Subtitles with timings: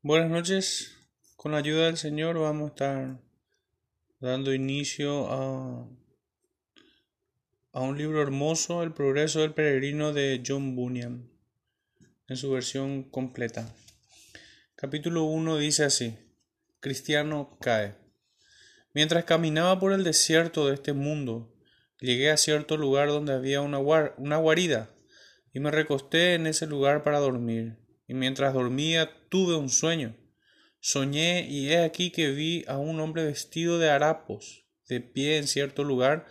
[0.00, 0.96] Buenas noches.
[1.34, 3.20] Con la ayuda del Señor vamos a estar
[4.20, 5.88] dando inicio a,
[7.72, 11.28] a un libro hermoso, El progreso del peregrino de John Bunyan,
[12.28, 13.74] en su versión completa.
[14.76, 16.16] Capítulo 1 dice así,
[16.78, 17.96] Cristiano cae.
[18.94, 21.52] Mientras caminaba por el desierto de este mundo,
[21.98, 24.90] llegué a cierto lugar donde había una, una guarida,
[25.52, 30.16] y me recosté en ese lugar para dormir y mientras dormía tuve un sueño.
[30.80, 35.46] Soñé y he aquí que vi a un hombre vestido de harapos, de pie en
[35.46, 36.26] cierto lugar,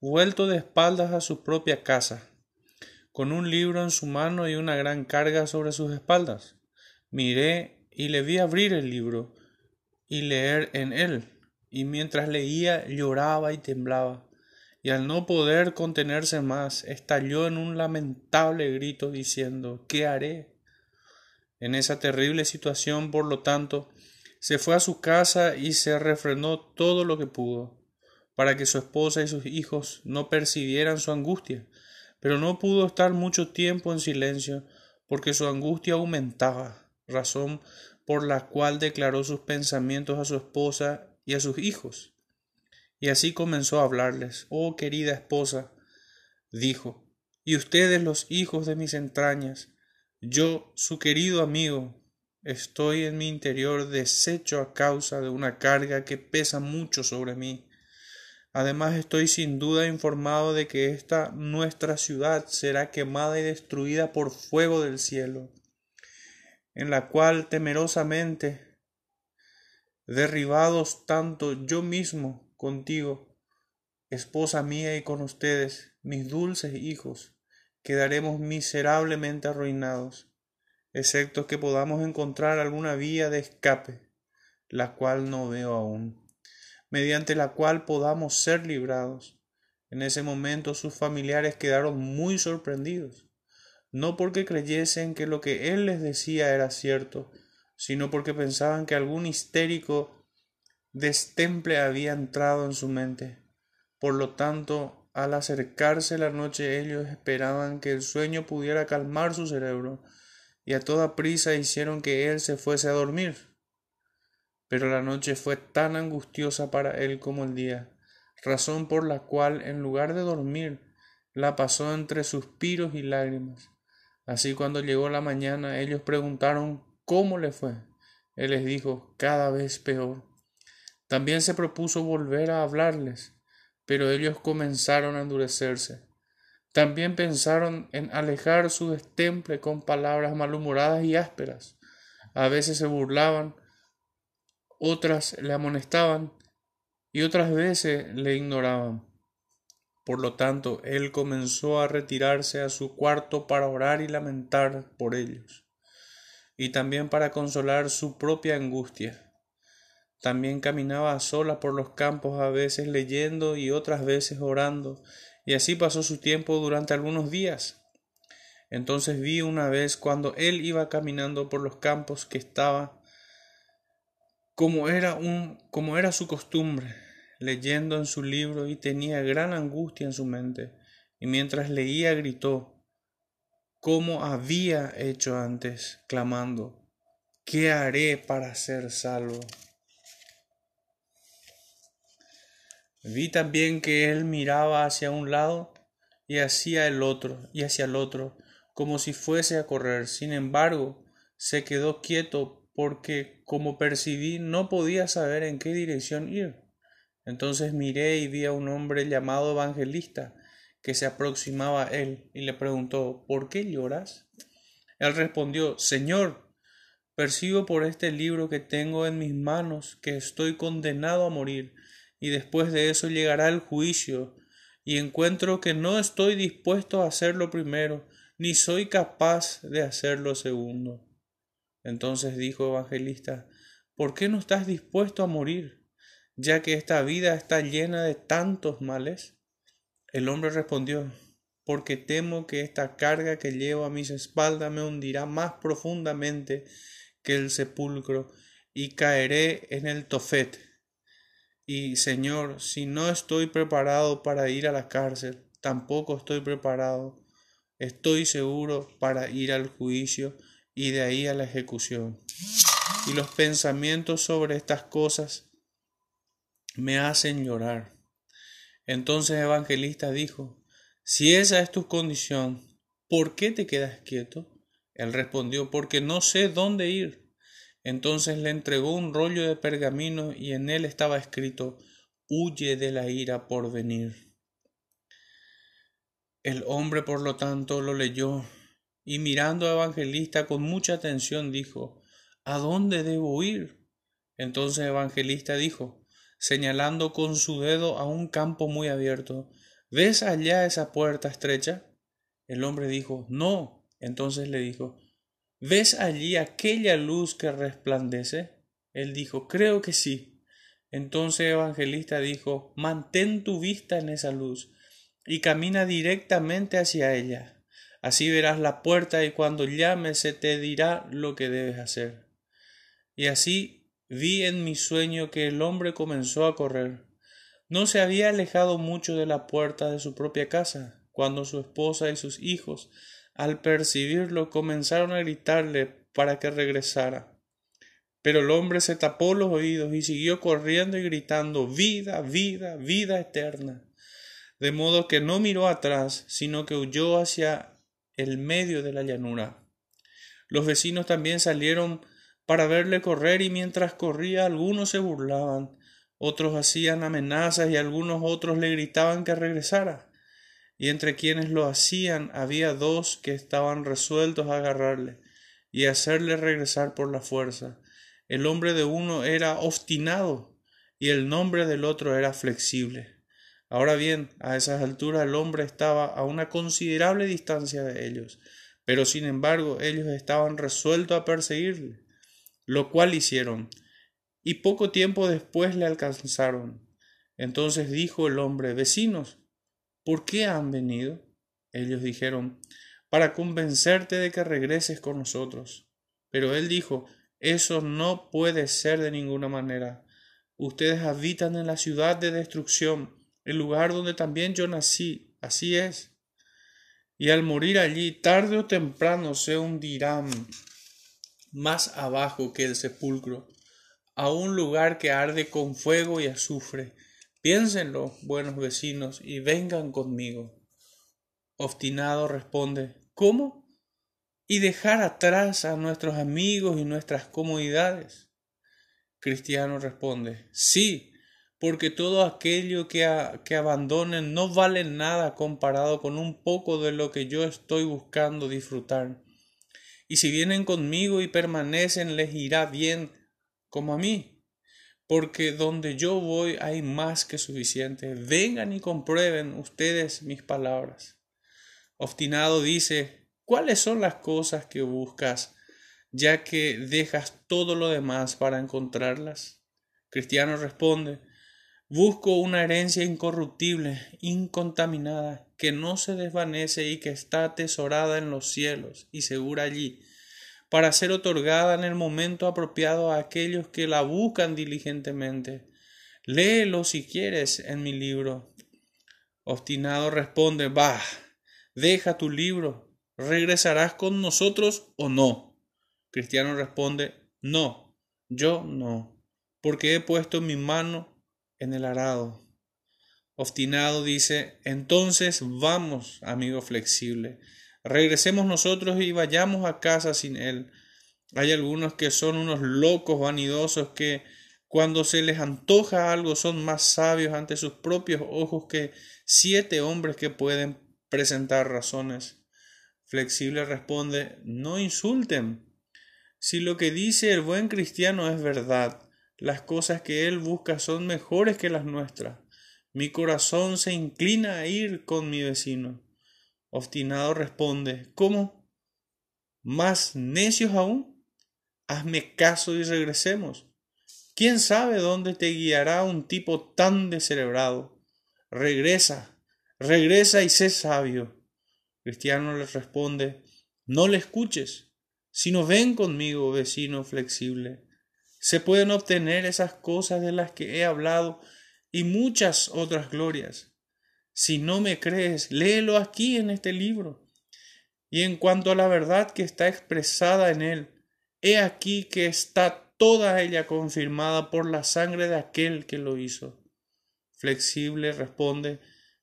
[0.00, 2.30] vuelto de espaldas a su propia casa,
[3.12, 6.56] con un libro en su mano y una gran carga sobre sus espaldas.
[7.10, 9.34] Miré y le vi abrir el libro
[10.08, 11.24] y leer en él,
[11.68, 14.26] y mientras leía lloraba y temblaba,
[14.82, 20.57] y al no poder contenerse más, estalló en un lamentable grito diciendo ¿Qué haré?
[21.60, 23.88] En esa terrible situación, por lo tanto,
[24.40, 27.76] se fue a su casa y se refrenó todo lo que pudo,
[28.34, 31.66] para que su esposa y sus hijos no percibieran su angustia,
[32.20, 34.64] pero no pudo estar mucho tiempo en silencio,
[35.08, 37.60] porque su angustia aumentaba, razón
[38.04, 42.14] por la cual declaró sus pensamientos a su esposa y a sus hijos.
[43.00, 45.72] Y así comenzó a hablarles, Oh querida esposa,
[46.50, 47.04] dijo,
[47.44, 49.68] y ustedes los hijos de mis entrañas,
[50.20, 51.94] yo, su querido amigo,
[52.42, 57.68] estoy en mi interior deshecho a causa de una carga que pesa mucho sobre mí.
[58.52, 64.32] Además estoy sin duda informado de que esta nuestra ciudad será quemada y destruida por
[64.32, 65.52] fuego del cielo,
[66.74, 68.76] en la cual temerosamente
[70.06, 73.38] derribados tanto yo mismo contigo,
[74.10, 77.37] esposa mía y con ustedes, mis dulces hijos,
[77.88, 80.30] quedaremos miserablemente arruinados,
[80.92, 84.02] excepto que podamos encontrar alguna vía de escape,
[84.68, 86.22] la cual no veo aún,
[86.90, 89.40] mediante la cual podamos ser librados.
[89.88, 93.24] En ese momento sus familiares quedaron muy sorprendidos,
[93.90, 97.30] no porque creyesen que lo que él les decía era cierto,
[97.74, 100.26] sino porque pensaban que algún histérico
[100.92, 103.38] destemple había entrado en su mente.
[103.98, 109.48] Por lo tanto, al acercarse la noche ellos esperaban que el sueño pudiera calmar su
[109.48, 110.00] cerebro,
[110.64, 113.36] y a toda prisa hicieron que él se fuese a dormir.
[114.68, 117.90] Pero la noche fue tan angustiosa para él como el día,
[118.44, 120.80] razón por la cual, en lugar de dormir,
[121.34, 123.70] la pasó entre suspiros y lágrimas.
[124.24, 127.74] Así cuando llegó la mañana, ellos preguntaron cómo le fue.
[128.36, 130.22] Él les dijo cada vez peor.
[131.08, 133.37] También se propuso volver a hablarles,
[133.88, 136.06] pero ellos comenzaron a endurecerse.
[136.72, 141.78] También pensaron en alejar su destemple con palabras malhumoradas y ásperas.
[142.34, 143.56] A veces se burlaban,
[144.78, 146.34] otras le amonestaban
[147.12, 149.08] y otras veces le ignoraban.
[150.04, 155.14] Por lo tanto, él comenzó a retirarse a su cuarto para orar y lamentar por
[155.14, 155.66] ellos,
[156.58, 159.27] y también para consolar su propia angustia.
[160.20, 165.02] También caminaba sola por los campos, a veces leyendo y otras veces orando,
[165.44, 167.82] y así pasó su tiempo durante algunos días.
[168.70, 173.00] Entonces vi una vez cuando él iba caminando por los campos que estaba
[174.54, 176.96] como era un como era su costumbre,
[177.38, 180.72] leyendo en su libro y tenía gran angustia en su mente,
[181.20, 182.74] y mientras leía gritó
[183.78, 186.84] como había hecho antes, clamando
[187.44, 189.40] ¿Qué haré para ser salvo?
[193.10, 195.72] Vi también que él miraba hacia un lado
[196.26, 198.36] y hacia el otro y hacia el otro,
[198.74, 200.08] como si fuese a correr.
[200.08, 201.06] Sin embargo,
[201.38, 206.56] se quedó quieto porque, como percibí, no podía saber en qué dirección ir.
[207.24, 210.34] Entonces miré y vi a un hombre llamado evangelista
[210.82, 214.28] que se aproximaba a él y le preguntó ¿Por qué lloras?
[214.98, 216.52] Él respondió Señor,
[217.14, 221.74] percibo por este libro que tengo en mis manos que estoy condenado a morir
[222.20, 224.36] y después de eso llegará el juicio,
[224.84, 230.20] y encuentro que no estoy dispuesto a hacer lo primero, ni soy capaz de hacer
[230.20, 231.06] lo segundo.
[231.84, 233.48] Entonces dijo Evangelista,
[233.94, 235.84] ¿por qué no estás dispuesto a morir,
[236.36, 239.36] ya que esta vida está llena de tantos males?
[240.12, 241.12] El hombre respondió,
[241.64, 246.64] porque temo que esta carga que llevo a mis espaldas me hundirá más profundamente
[247.22, 248.32] que el sepulcro,
[248.72, 250.67] y caeré en el tofet
[251.70, 257.22] y Señor, si no estoy preparado para ir a la cárcel, tampoco estoy preparado,
[257.78, 260.34] estoy seguro para ir al juicio
[260.74, 262.24] y de ahí a la ejecución.
[263.06, 265.50] y los pensamientos sobre estas cosas
[266.74, 267.92] me hacen llorar.
[268.86, 270.64] Entonces el evangelista dijo,
[271.04, 272.78] si esa es tu condición,
[273.10, 274.50] ¿por qué te quedas quieto?
[274.94, 277.27] Él respondió, porque no sé dónde ir.
[277.88, 281.78] Entonces le entregó un rollo de pergamino y en él estaba escrito,
[282.28, 284.34] huye de la ira por venir.
[286.42, 288.44] El hombre, por lo tanto, lo leyó
[289.06, 292.02] y mirando al evangelista con mucha atención dijo,
[292.44, 293.88] ¿A dónde debo ir?
[294.36, 296.04] Entonces el evangelista dijo,
[296.38, 299.48] señalando con su dedo a un campo muy abierto,
[299.90, 301.86] ¿ves allá esa puerta estrecha?
[302.48, 303.88] El hombre dijo, no.
[303.98, 305.00] Entonces le dijo,
[305.60, 308.50] ¿ves allí aquella luz que resplandece?
[308.92, 310.42] Él dijo, creo que sí.
[310.90, 314.70] Entonces el evangelista dijo, mantén tu vista en esa luz
[315.26, 317.62] y camina directamente hacia ella.
[318.00, 322.26] Así verás la puerta y cuando llames se te dirá lo que debes hacer.
[323.14, 327.04] Y así vi en mi sueño que el hombre comenzó a correr.
[327.68, 332.08] No se había alejado mucho de la puerta de su propia casa, cuando su esposa
[332.08, 332.90] y sus hijos,
[333.38, 337.32] al percibirlo, comenzaron a gritarle para que regresara.
[338.20, 343.18] Pero el hombre se tapó los oídos y siguió corriendo y gritando Vida, vida, vida
[343.18, 343.88] eterna
[344.60, 347.76] de modo que no miró atrás, sino que huyó hacia
[348.16, 349.62] el medio de la llanura.
[350.48, 352.04] Los vecinos también salieron
[352.46, 355.76] para verle correr y mientras corría algunos se burlaban,
[356.16, 360.07] otros hacían amenazas y algunos otros le gritaban que regresara.
[360.78, 365.20] Y entre quienes lo hacían había dos que estaban resueltos a agarrarle
[365.70, 367.80] y hacerle regresar por la fuerza.
[368.28, 370.56] El hombre de uno era obstinado
[370.98, 373.18] y el nombre del otro era flexible.
[373.70, 378.38] Ahora bien, a esas alturas el hombre estaba a una considerable distancia de ellos,
[378.84, 382.00] pero sin embargo ellos estaban resueltos a perseguirle,
[382.64, 383.68] lo cual hicieron,
[384.42, 386.86] y poco tiempo después le alcanzaron.
[387.36, 389.38] Entonces dijo el hombre, vecinos,
[390.04, 391.22] ¿por qué han venido?
[391.72, 392.60] Ellos dijeron,
[393.10, 395.88] para convencerte de que regreses con nosotros.
[396.30, 397.06] Pero él dijo,
[397.40, 400.04] eso no puede ser de ninguna manera.
[400.56, 406.12] Ustedes habitan en la ciudad de destrucción el lugar donde también yo nací, así es.
[407.16, 410.28] Y al morir allí, tarde o temprano se hundirán
[411.50, 413.48] más abajo que el sepulcro,
[414.14, 416.92] a un lugar que arde con fuego y azufre.
[417.40, 420.60] Piénsenlo, buenos vecinos, y vengan conmigo.
[421.56, 423.64] Obstinado responde, ¿cómo?
[424.48, 428.28] Y dejar atrás a nuestros amigos y nuestras comodidades.
[429.20, 431.12] Cristiano responde, sí,
[431.60, 433.06] porque todo aquello que,
[433.44, 438.48] que abandonen no vale nada comparado con un poco de lo que yo estoy buscando
[438.48, 439.22] disfrutar.
[440.08, 443.12] Y si vienen conmigo y permanecen, les irá bien
[443.68, 444.37] como a mí,
[445.08, 448.14] porque donde yo voy hay más que suficiente.
[448.14, 451.18] Vengan y comprueben ustedes mis palabras.
[451.96, 455.56] Obstinado dice, ¿cuáles son las cosas que buscas,
[456.12, 459.64] ya que dejas todo lo demás para encontrarlas?
[460.10, 461.20] Cristiano responde,
[461.90, 468.52] Busco una herencia incorruptible, incontaminada, que no se desvanece y que está atesorada en los
[468.52, 470.02] cielos y segura allí,
[470.68, 475.68] para ser otorgada en el momento apropiado a aquellos que la buscan diligentemente.
[476.24, 478.54] Léelo si quieres en mi libro.
[479.44, 481.02] Obstinado responde, Bah,
[481.74, 485.58] deja tu libro, ¿regresarás con nosotros o no?
[486.10, 487.96] Cristiano responde, No,
[488.28, 489.22] yo no,
[489.62, 491.18] porque he puesto mi mano
[491.58, 492.46] en el arado.
[493.36, 497.38] Obstinado dice, entonces vamos, amigo flexible,
[497.88, 500.70] regresemos nosotros y vayamos a casa sin él.
[501.34, 504.22] Hay algunos que son unos locos vanidosos que
[504.66, 508.92] cuando se les antoja algo son más sabios ante sus propios ojos que
[509.24, 510.78] siete hombres que pueden
[511.08, 512.36] presentar razones.
[513.06, 515.64] Flexible responde, no insulten.
[516.38, 519.02] Si lo que dice el buen cristiano es verdad,
[519.38, 522.38] las cosas que Él busca son mejores que las nuestras.
[522.92, 526.02] Mi corazón se inclina a ir con mi vecino.
[526.70, 528.68] Obstinado responde, ¿Cómo?
[529.62, 531.24] ¿Más necios aún?
[531.86, 533.66] Hazme caso y regresemos.
[534.34, 538.00] ¿Quién sabe dónde te guiará un tipo tan descerebrado?
[538.50, 539.36] Regresa,
[539.78, 541.42] regresa y sé sabio.
[542.02, 543.42] Cristiano le responde,
[543.84, 544.92] no le escuches,
[545.30, 547.88] sino ven conmigo, vecino flexible
[548.40, 551.40] se pueden obtener esas cosas de las que he hablado
[551.90, 553.72] y muchas otras glorias.
[554.40, 557.28] Si no me crees, léelo aquí en este libro.
[558.08, 560.88] Y en cuanto a la verdad que está expresada en él,
[561.42, 566.56] he aquí que está toda ella confirmada por la sangre de aquel que lo hizo.
[567.32, 568.78] Flexible responde,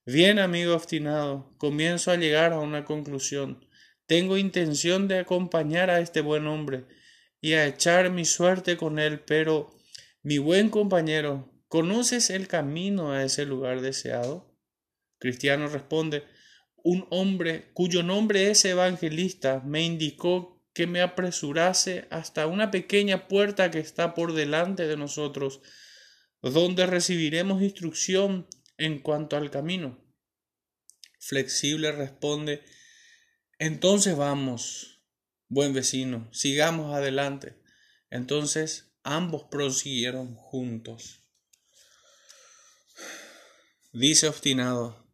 [0.06, 3.66] Bien, amigo obstinado, comienzo a llegar a una conclusión.
[4.08, 6.88] Tengo intención de acompañar a este buen hombre
[7.40, 9.74] y a echar mi suerte con él, pero,
[10.24, 14.55] mi buen compañero, ¿conoces el camino a ese lugar deseado?
[15.26, 16.24] Cristiano responde,
[16.84, 23.72] un hombre cuyo nombre es evangelista me indicó que me apresurase hasta una pequeña puerta
[23.72, 25.62] que está por delante de nosotros,
[26.44, 30.00] donde recibiremos instrucción en cuanto al camino.
[31.18, 32.64] Flexible responde,
[33.58, 35.02] entonces vamos,
[35.48, 37.60] buen vecino, sigamos adelante.
[38.12, 41.24] Entonces ambos prosiguieron juntos.
[43.92, 45.05] Dice obstinado,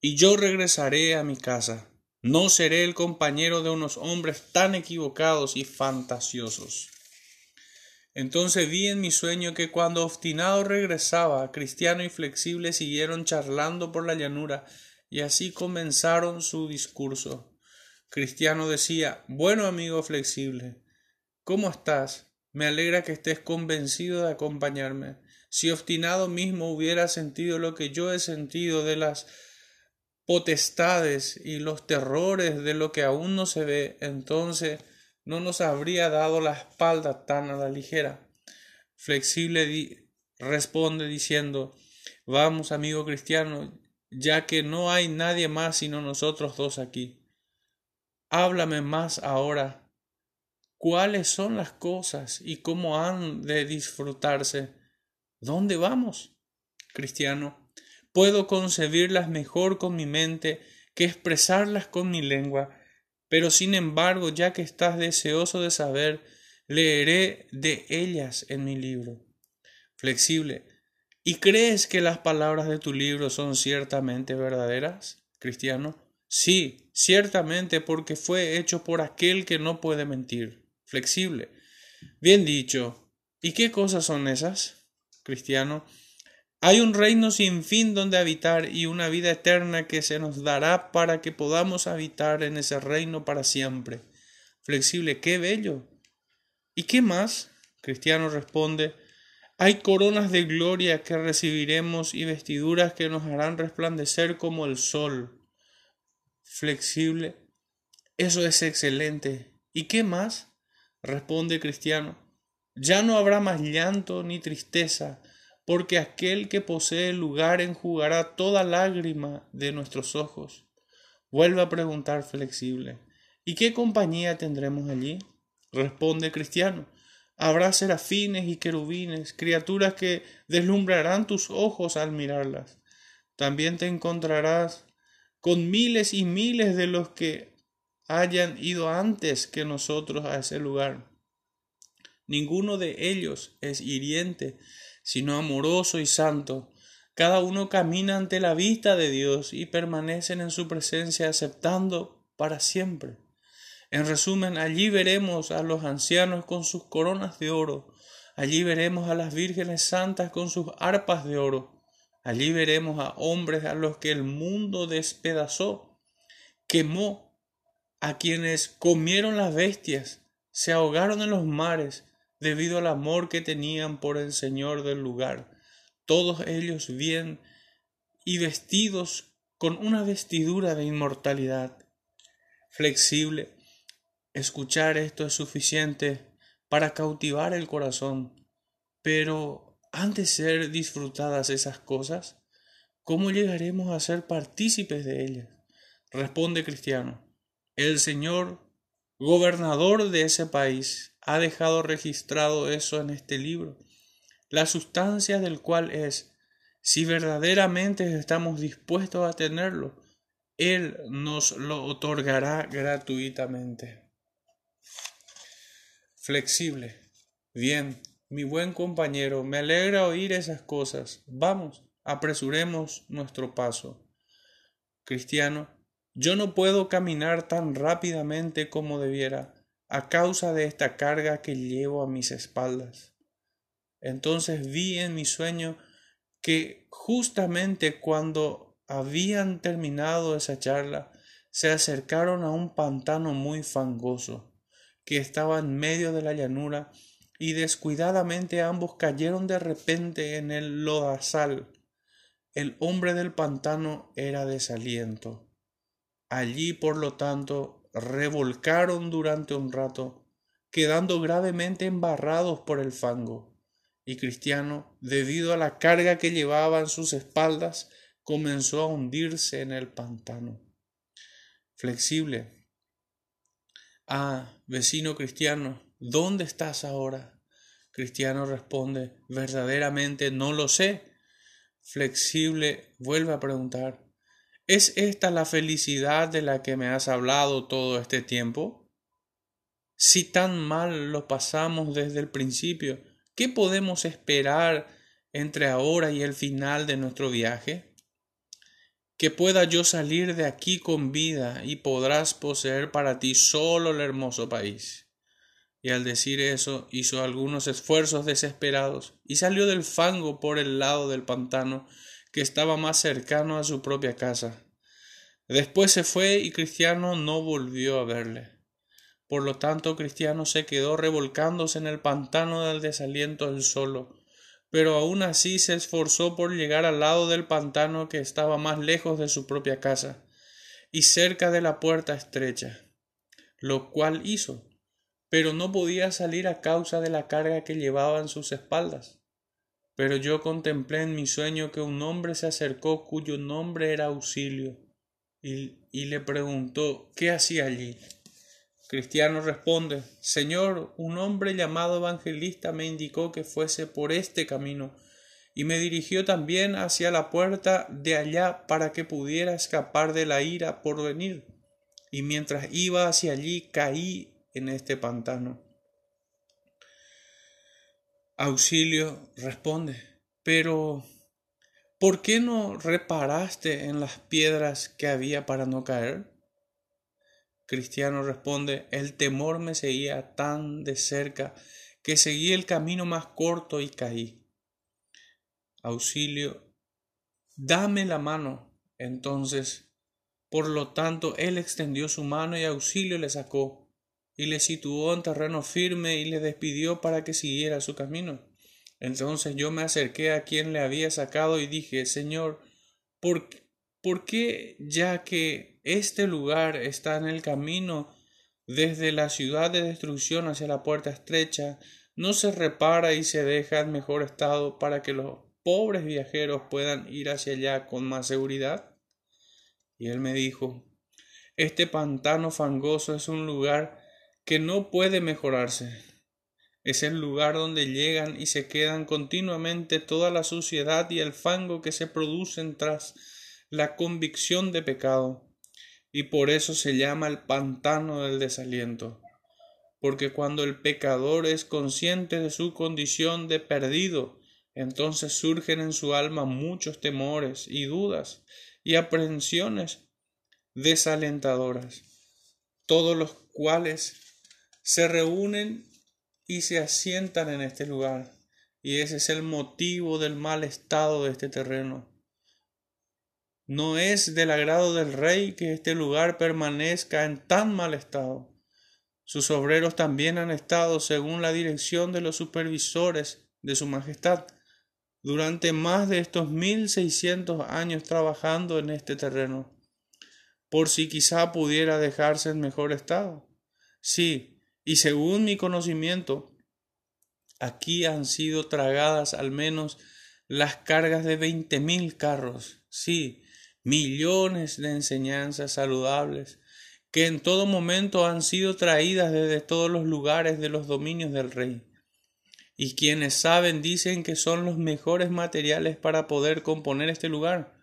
[0.00, 1.88] y yo regresaré a mi casa.
[2.22, 6.90] No seré el compañero de unos hombres tan equivocados y fantasiosos.
[8.14, 14.04] Entonces vi en mi sueño que cuando obstinado regresaba, cristiano y flexible siguieron charlando por
[14.04, 14.66] la llanura,
[15.10, 17.56] y así comenzaron su discurso.
[18.08, 20.82] Cristiano decía Bueno amigo flexible,
[21.44, 22.26] ¿cómo estás?
[22.52, 25.16] Me alegra que estés convencido de acompañarme.
[25.50, 29.26] Si obstinado mismo hubiera sentido lo que yo he sentido de las
[30.28, 34.78] potestades y los terrores de lo que aún no se ve, entonces
[35.24, 38.28] no nos habría dado la espalda tan a la ligera.
[38.94, 40.06] Flexible
[40.38, 41.74] responde diciendo,
[42.26, 43.72] Vamos, amigo cristiano,
[44.10, 47.24] ya que no hay nadie más sino nosotros dos aquí.
[48.28, 49.90] Háblame más ahora.
[50.76, 54.74] ¿Cuáles son las cosas y cómo han de disfrutarse?
[55.40, 56.36] ¿Dónde vamos?
[56.92, 57.67] Cristiano,
[58.18, 60.60] puedo concebirlas mejor con mi mente
[60.94, 62.78] que expresarlas con mi lengua
[63.28, 66.24] pero sin embargo, ya que estás deseoso de saber,
[66.66, 69.24] leeré de ellas en mi libro.
[69.96, 70.64] Flexible.
[71.24, 76.02] ¿Y crees que las palabras de tu libro son ciertamente verdaderas, cristiano?
[76.26, 80.66] Sí, ciertamente porque fue hecho por aquel que no puede mentir.
[80.84, 81.50] Flexible.
[82.20, 83.12] Bien dicho.
[83.42, 84.88] ¿Y qué cosas son esas,
[85.22, 85.84] cristiano?
[86.60, 90.90] Hay un reino sin fin donde habitar y una vida eterna que se nos dará
[90.90, 94.00] para que podamos habitar en ese reino para siempre.
[94.64, 95.88] Flexible, qué bello.
[96.74, 97.50] ¿Y qué más?
[97.80, 98.94] Cristiano responde,
[99.56, 105.40] hay coronas de gloria que recibiremos y vestiduras que nos harán resplandecer como el sol.
[106.42, 107.36] Flexible,
[108.16, 109.52] eso es excelente.
[109.72, 110.48] ¿Y qué más?
[111.02, 112.18] Responde Cristiano,
[112.74, 115.22] ya no habrá más llanto ni tristeza,
[115.68, 120.64] porque aquel que posee lugar enjugará toda lágrima de nuestros ojos.
[121.30, 122.98] Vuelve a preguntar flexible,
[123.44, 125.18] ¿y qué compañía tendremos allí?
[125.70, 126.88] Responde cristiano,
[127.36, 132.78] habrá serafines y querubines, criaturas que deslumbrarán tus ojos al mirarlas.
[133.36, 134.86] También te encontrarás
[135.42, 137.52] con miles y miles de los que
[138.06, 141.12] hayan ido antes que nosotros a ese lugar.
[142.26, 144.58] Ninguno de ellos es hiriente,
[145.08, 146.70] sino amoroso y santo.
[147.14, 152.60] Cada uno camina ante la vista de Dios y permanecen en su presencia aceptando para
[152.60, 153.16] siempre.
[153.90, 157.94] En resumen, allí veremos a los ancianos con sus coronas de oro,
[158.36, 161.80] allí veremos a las vírgenes santas con sus arpas de oro,
[162.22, 166.02] allí veremos a hombres a los que el mundo despedazó,
[166.66, 167.34] quemó,
[168.00, 172.04] a quienes comieron las bestias, se ahogaron en los mares,
[172.40, 175.50] debido al amor que tenían por el Señor del lugar,
[176.04, 177.40] todos ellos bien
[178.24, 181.76] y vestidos con una vestidura de inmortalidad.
[182.70, 183.54] Flexible,
[184.32, 186.26] escuchar esto es suficiente
[186.68, 188.46] para cautivar el corazón,
[189.02, 192.36] pero antes de ser disfrutadas esas cosas,
[193.02, 195.48] ¿cómo llegaremos a ser partícipes de ellas?
[196.10, 197.26] Responde Cristiano,
[197.76, 198.60] el Señor,
[199.18, 203.76] gobernador de ese país, ha dejado registrado eso en este libro,
[204.48, 206.32] la sustancia del cual es,
[206.80, 210.02] si verdaderamente estamos dispuestos a tenerlo,
[210.56, 214.10] Él nos lo otorgará gratuitamente.
[216.14, 216.98] Flexible.
[217.52, 221.24] Bien, mi buen compañero, me alegra oír esas cosas.
[221.26, 224.02] Vamos, apresuremos nuestro paso.
[225.04, 225.68] Cristiano,
[226.14, 229.57] yo no puedo caminar tan rápidamente como debiera
[229.88, 233.14] a causa de esta carga que llevo a mis espaldas.
[234.00, 235.78] Entonces vi en mi sueño
[236.42, 241.12] que justamente cuando habían terminado esa charla,
[241.50, 244.54] se acercaron a un pantano muy fangoso,
[245.04, 246.92] que estaba en medio de la llanura
[247.38, 251.68] y descuidadamente ambos cayeron de repente en el lodazal.
[252.54, 255.50] El hombre del pantano era desaliento.
[256.28, 260.24] Allí, por lo tanto, revolcaron durante un rato,
[260.70, 263.56] quedando gravemente embarrados por el fango.
[264.04, 267.90] Y Cristiano, debido a la carga que llevaba en sus espaldas,
[268.22, 270.60] comenzó a hundirse en el pantano.
[271.76, 272.66] Flexible.
[274.06, 277.40] Ah, vecino cristiano, ¿dónde estás ahora?
[277.90, 281.12] Cristiano responde, verdaderamente no lo sé.
[281.82, 284.07] Flexible vuelve a preguntar,
[284.68, 288.86] ¿es esta la felicidad de la que me has hablado todo este tiempo?
[289.96, 293.02] Si tan mal lo pasamos desde el principio,
[293.34, 294.86] ¿qué podemos esperar
[295.32, 297.96] entre ahora y el final de nuestro viaje?
[299.16, 304.00] Que pueda yo salir de aquí con vida y podrás poseer para ti solo el
[304.00, 305.08] hermoso país.
[305.80, 311.08] Y al decir eso hizo algunos esfuerzos desesperados y salió del fango por el lado
[311.08, 311.88] del pantano
[312.32, 314.64] que estaba más cercano a su propia casa.
[315.48, 318.50] Después se fue y Cristiano no volvió a verle.
[319.28, 324.16] Por lo tanto, Cristiano se quedó revolcándose en el pantano del desaliento él solo,
[324.70, 329.18] pero aún así se esforzó por llegar al lado del pantano que estaba más lejos
[329.18, 330.24] de su propia casa
[330.90, 332.80] y cerca de la puerta estrecha,
[333.58, 334.68] lo cual hizo,
[335.28, 339.17] pero no podía salir a causa de la carga que llevaba en sus espaldas.
[339.98, 344.78] Pero yo contemplé en mi sueño que un hombre se acercó cuyo nombre era Auxilio,
[345.42, 347.98] y, y le preguntó ¿qué hacía allí?
[348.88, 354.94] Cristiano responde, Señor, un hombre llamado evangelista me indicó que fuese por este camino,
[355.52, 360.42] y me dirigió también hacia la puerta de allá para que pudiera escapar de la
[360.42, 361.44] ira por venir.
[362.12, 365.67] Y mientras iba hacia allí caí en este pantano.
[368.40, 370.00] Auxilio responde,
[370.44, 371.04] pero
[371.98, 376.30] ¿por qué no reparaste en las piedras que había para no caer?
[377.66, 381.52] Cristiano responde, el temor me seguía tan de cerca
[382.04, 384.46] que seguí el camino más corto y caí.
[385.82, 386.62] Auxilio,
[387.56, 388.72] dame la mano.
[388.98, 389.90] Entonces,
[390.48, 393.87] por lo tanto, él extendió su mano y Auxilio le sacó
[394.38, 398.40] y le situó en terreno firme y le despidió para que siguiera su camino.
[399.00, 402.60] Entonces yo me acerqué a quien le había sacado y dije, Señor,
[403.18, 403.48] ¿por,
[404.00, 408.14] ¿por qué ya que este lugar está en el camino
[408.68, 411.80] desde la ciudad de destrucción hacia la puerta estrecha,
[412.14, 417.12] no se repara y se deja en mejor estado para que los pobres viajeros puedan
[417.12, 418.94] ir hacia allá con más seguridad?
[419.98, 420.84] Y él me dijo,
[421.56, 423.97] este pantano fangoso es un lugar
[424.48, 425.92] que no puede mejorarse.
[426.82, 431.82] Es el lugar donde llegan y se quedan continuamente toda la suciedad y el fango
[431.82, 433.12] que se producen tras
[433.68, 435.54] la convicción de pecado
[436.12, 439.20] y por eso se llama el pantano del desaliento,
[440.00, 444.40] porque cuando el pecador es consciente de su condición de perdido,
[444.74, 448.44] entonces surgen en su alma muchos temores y dudas
[448.82, 450.08] y aprehensiones
[450.72, 452.04] desalentadoras,
[452.86, 454.24] todos los cuales
[454.88, 455.84] se reúnen
[456.46, 458.32] y se asientan en este lugar,
[458.82, 462.08] y ese es el motivo del mal estado de este terreno
[463.68, 468.50] no es del agrado del rey que este lugar permanezca en tan mal estado.
[469.24, 474.46] Sus obreros también han estado, según la dirección de los supervisores de su Majestad,
[475.22, 479.78] durante más de estos mil seiscientos años trabajando en este terreno,
[480.70, 483.50] por si quizá pudiera dejarse en mejor estado.
[484.00, 484.57] Sí,
[484.88, 486.50] y según mi conocimiento,
[487.60, 489.98] aquí han sido tragadas al menos
[490.46, 493.42] las cargas de veinte mil carros, sí,
[493.84, 496.58] millones de enseñanzas saludables
[497.10, 501.50] que en todo momento han sido traídas desde todos los lugares de los dominios del
[501.50, 501.82] rey.
[502.74, 507.78] Y quienes saben dicen que son los mejores materiales para poder componer este lugar,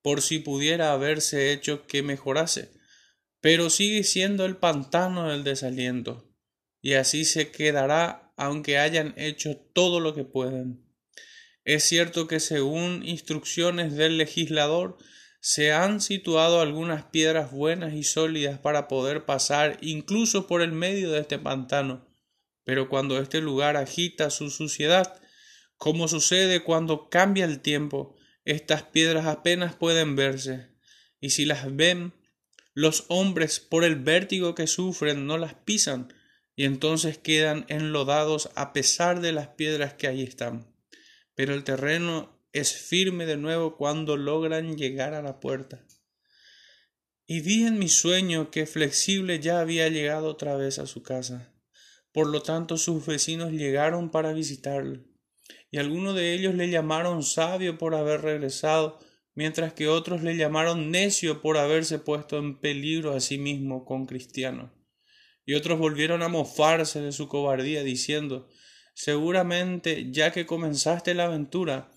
[0.00, 2.70] por si pudiera haberse hecho que mejorase.
[3.42, 6.25] Pero sigue siendo el pantano del desaliento,
[6.82, 10.84] y así se quedará aunque hayan hecho todo lo que pueden.
[11.64, 14.98] Es cierto que según instrucciones del legislador,
[15.40, 21.10] se han situado algunas piedras buenas y sólidas para poder pasar incluso por el medio
[21.12, 22.08] de este pantano.
[22.64, 25.20] Pero cuando este lugar agita su suciedad,
[25.76, 30.70] como sucede cuando cambia el tiempo, estas piedras apenas pueden verse,
[31.20, 32.12] y si las ven,
[32.74, 36.12] los hombres por el vértigo que sufren no las pisan,
[36.56, 40.66] y entonces quedan enlodados a pesar de las piedras que ahí están.
[41.34, 45.84] Pero el terreno es firme de nuevo cuando logran llegar a la puerta.
[47.26, 51.52] Y vi en mi sueño que Flexible ya había llegado otra vez a su casa.
[52.12, 55.04] Por lo tanto sus vecinos llegaron para visitarlo,
[55.70, 58.98] y algunos de ellos le llamaron sabio por haber regresado,
[59.34, 64.06] mientras que otros le llamaron necio por haberse puesto en peligro a sí mismo con
[64.06, 64.72] cristiano.
[65.46, 68.48] Y otros volvieron a mofarse de su cobardía, diciendo
[68.92, 71.90] Seguramente, ya que comenzaste la aventura,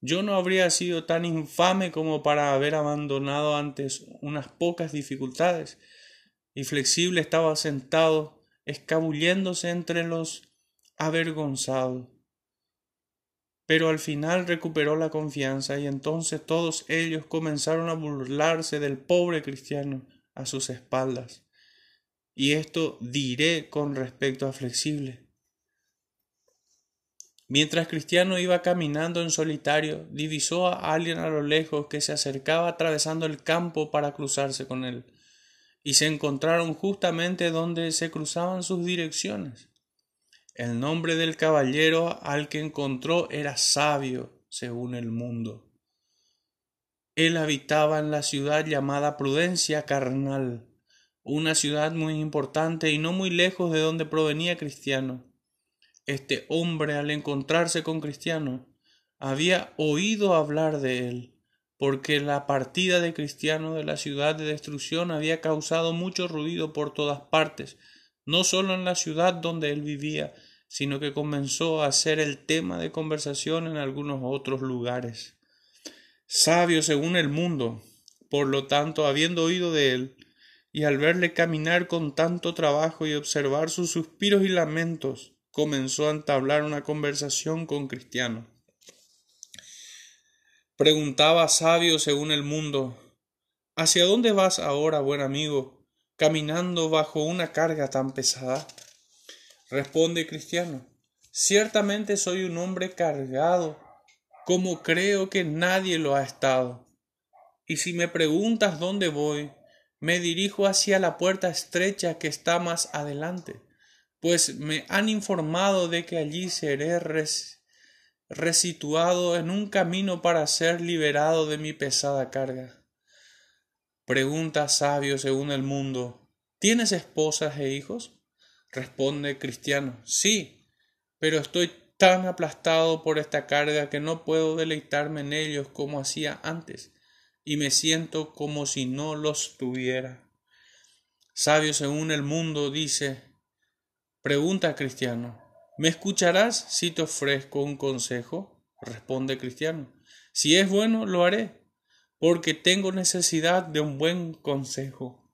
[0.00, 5.78] yo no habría sido tan infame como para haber abandonado antes unas pocas dificultades.
[6.54, 10.48] Y flexible estaba sentado, escabulléndose entre los
[10.96, 12.08] avergonzados.
[13.66, 19.42] Pero al final recuperó la confianza y entonces todos ellos comenzaron a burlarse del pobre
[19.42, 21.45] cristiano a sus espaldas.
[22.38, 25.26] Y esto diré con respecto a Flexible.
[27.48, 32.68] Mientras Cristiano iba caminando en solitario, divisó a alguien a lo lejos que se acercaba
[32.68, 35.06] atravesando el campo para cruzarse con él,
[35.82, 39.70] y se encontraron justamente donde se cruzaban sus direcciones.
[40.54, 45.72] El nombre del caballero al que encontró era sabio, según el mundo.
[47.14, 50.66] Él habitaba en la ciudad llamada Prudencia Carnal,
[51.26, 55.24] una ciudad muy importante y no muy lejos de donde provenía Cristiano
[56.06, 58.66] este hombre al encontrarse con Cristiano
[59.18, 61.34] había oído hablar de él,
[61.78, 66.94] porque la partida de Cristiano de la ciudad de destrucción había causado mucho ruido por
[66.94, 67.76] todas partes,
[68.24, 70.32] no solo en la ciudad donde él vivía,
[70.68, 75.36] sino que comenzó a ser el tema de conversación en algunos otros lugares.
[76.26, 77.82] Sabio según el mundo,
[78.30, 80.15] por lo tanto, habiendo oído de él,
[80.76, 86.10] y al verle caminar con tanto trabajo y observar sus suspiros y lamentos, comenzó a
[86.10, 88.46] entablar una conversación con Cristiano.
[90.76, 92.94] Preguntaba sabio según el mundo
[93.74, 98.66] ¿Hacia dónde vas ahora, buen amigo, caminando bajo una carga tan pesada?
[99.70, 100.86] Responde Cristiano
[101.30, 103.80] Ciertamente soy un hombre cargado,
[104.44, 106.86] como creo que nadie lo ha estado.
[107.66, 109.50] Y si me preguntas dónde voy,
[110.00, 113.60] me dirijo hacia la puerta estrecha que está más adelante
[114.20, 116.98] pues me han informado de que allí seré
[118.28, 122.84] resituado en un camino para ser liberado de mi pesada carga.
[124.04, 126.28] Pregunta sabio según el mundo,
[126.58, 128.18] ¿tienes esposas e hijos?
[128.72, 130.72] Responde cristiano, sí,
[131.18, 136.40] pero estoy tan aplastado por esta carga que no puedo deleitarme en ellos como hacía
[136.42, 136.92] antes,
[137.48, 140.28] y me siento como si no los tuviera.
[141.32, 143.22] Sabio según el mundo dice,
[144.20, 145.40] Pregunta Cristiano.
[145.78, 148.68] ¿Me escucharás si te ofrezco un consejo?
[148.82, 149.94] Responde Cristiano.
[150.32, 151.62] Si es bueno, lo haré,
[152.18, 155.32] porque tengo necesidad de un buen consejo.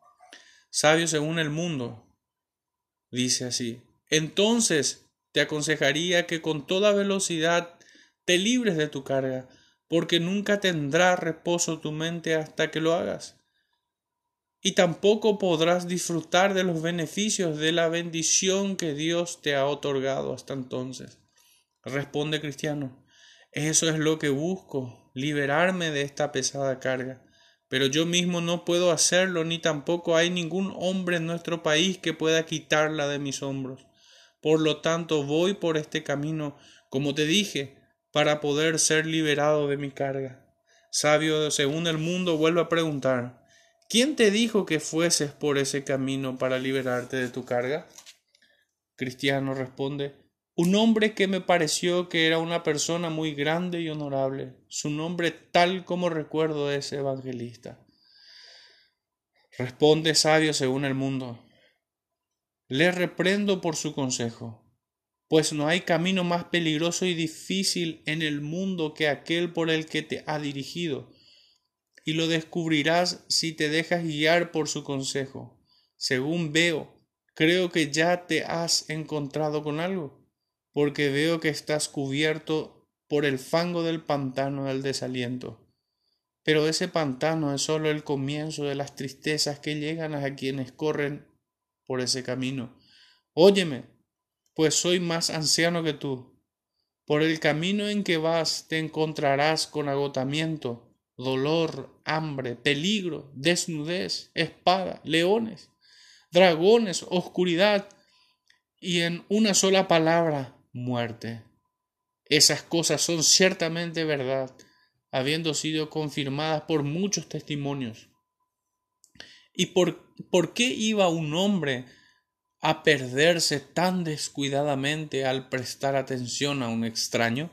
[0.71, 2.15] Sabio según el mundo.
[3.11, 3.81] Dice así.
[4.11, 7.79] Entonces te aconsejaría que con toda velocidad
[8.27, 9.49] te libres de tu carga,
[9.93, 13.37] porque nunca tendrá reposo tu mente hasta que lo hagas
[14.63, 20.33] y tampoco podrás disfrutar de los beneficios de la bendición que Dios te ha otorgado
[20.33, 21.19] hasta entonces.
[21.85, 23.05] Responde cristiano,
[23.51, 27.23] eso es lo que busco, liberarme de esta pesada carga.
[27.69, 32.15] Pero yo mismo no puedo hacerlo, ni tampoco hay ningún hombre en nuestro país que
[32.15, 33.85] pueda quitarla de mis hombros.
[34.41, 36.57] Por lo tanto, voy por este camino,
[36.89, 37.82] como te dije,
[38.13, 40.47] para poder ser liberado de mi carga.
[40.91, 43.43] Sabio, según el mundo, vuelve a preguntar,
[43.93, 47.87] ¿Quién te dijo que fueses por ese camino para liberarte de tu carga?
[48.97, 50.15] Cristiano responde,
[50.55, 54.57] un hombre que me pareció que era una persona muy grande y honorable.
[54.69, 57.85] Su nombre tal como recuerdo es evangelista.
[59.59, 61.39] Responde sabio según el mundo.
[62.69, 64.62] Le reprendo por su consejo,
[65.33, 69.87] pues no hay camino más peligroso y difícil en el mundo que aquel por el
[69.87, 71.11] que te ha dirigido
[72.05, 75.59] y lo descubrirás si te dejas guiar por su consejo.
[75.97, 80.23] Según veo, creo que ya te has encontrado con algo,
[80.71, 85.67] porque veo que estás cubierto por el fango del pantano del desaliento.
[86.43, 91.27] Pero ese pantano es sólo el comienzo de las tristezas que llegan a quienes corren
[91.87, 92.79] por ese camino.
[93.33, 93.92] Óyeme,
[94.55, 96.33] pues soy más anciano que tú.
[97.05, 105.01] Por el camino en que vas te encontrarás con agotamiento, dolor, hambre, peligro, desnudez, espada,
[105.05, 105.71] leones,
[106.31, 107.89] dragones, oscuridad
[108.81, 111.43] y en una sola palabra, muerte.
[112.25, 114.57] Esas cosas son ciertamente verdad,
[115.11, 118.09] habiendo sido confirmadas por muchos testimonios.
[119.53, 121.85] ¿Y por, por qué iba un hombre
[122.63, 127.51] a perderse tan descuidadamente al prestar atención a un extraño?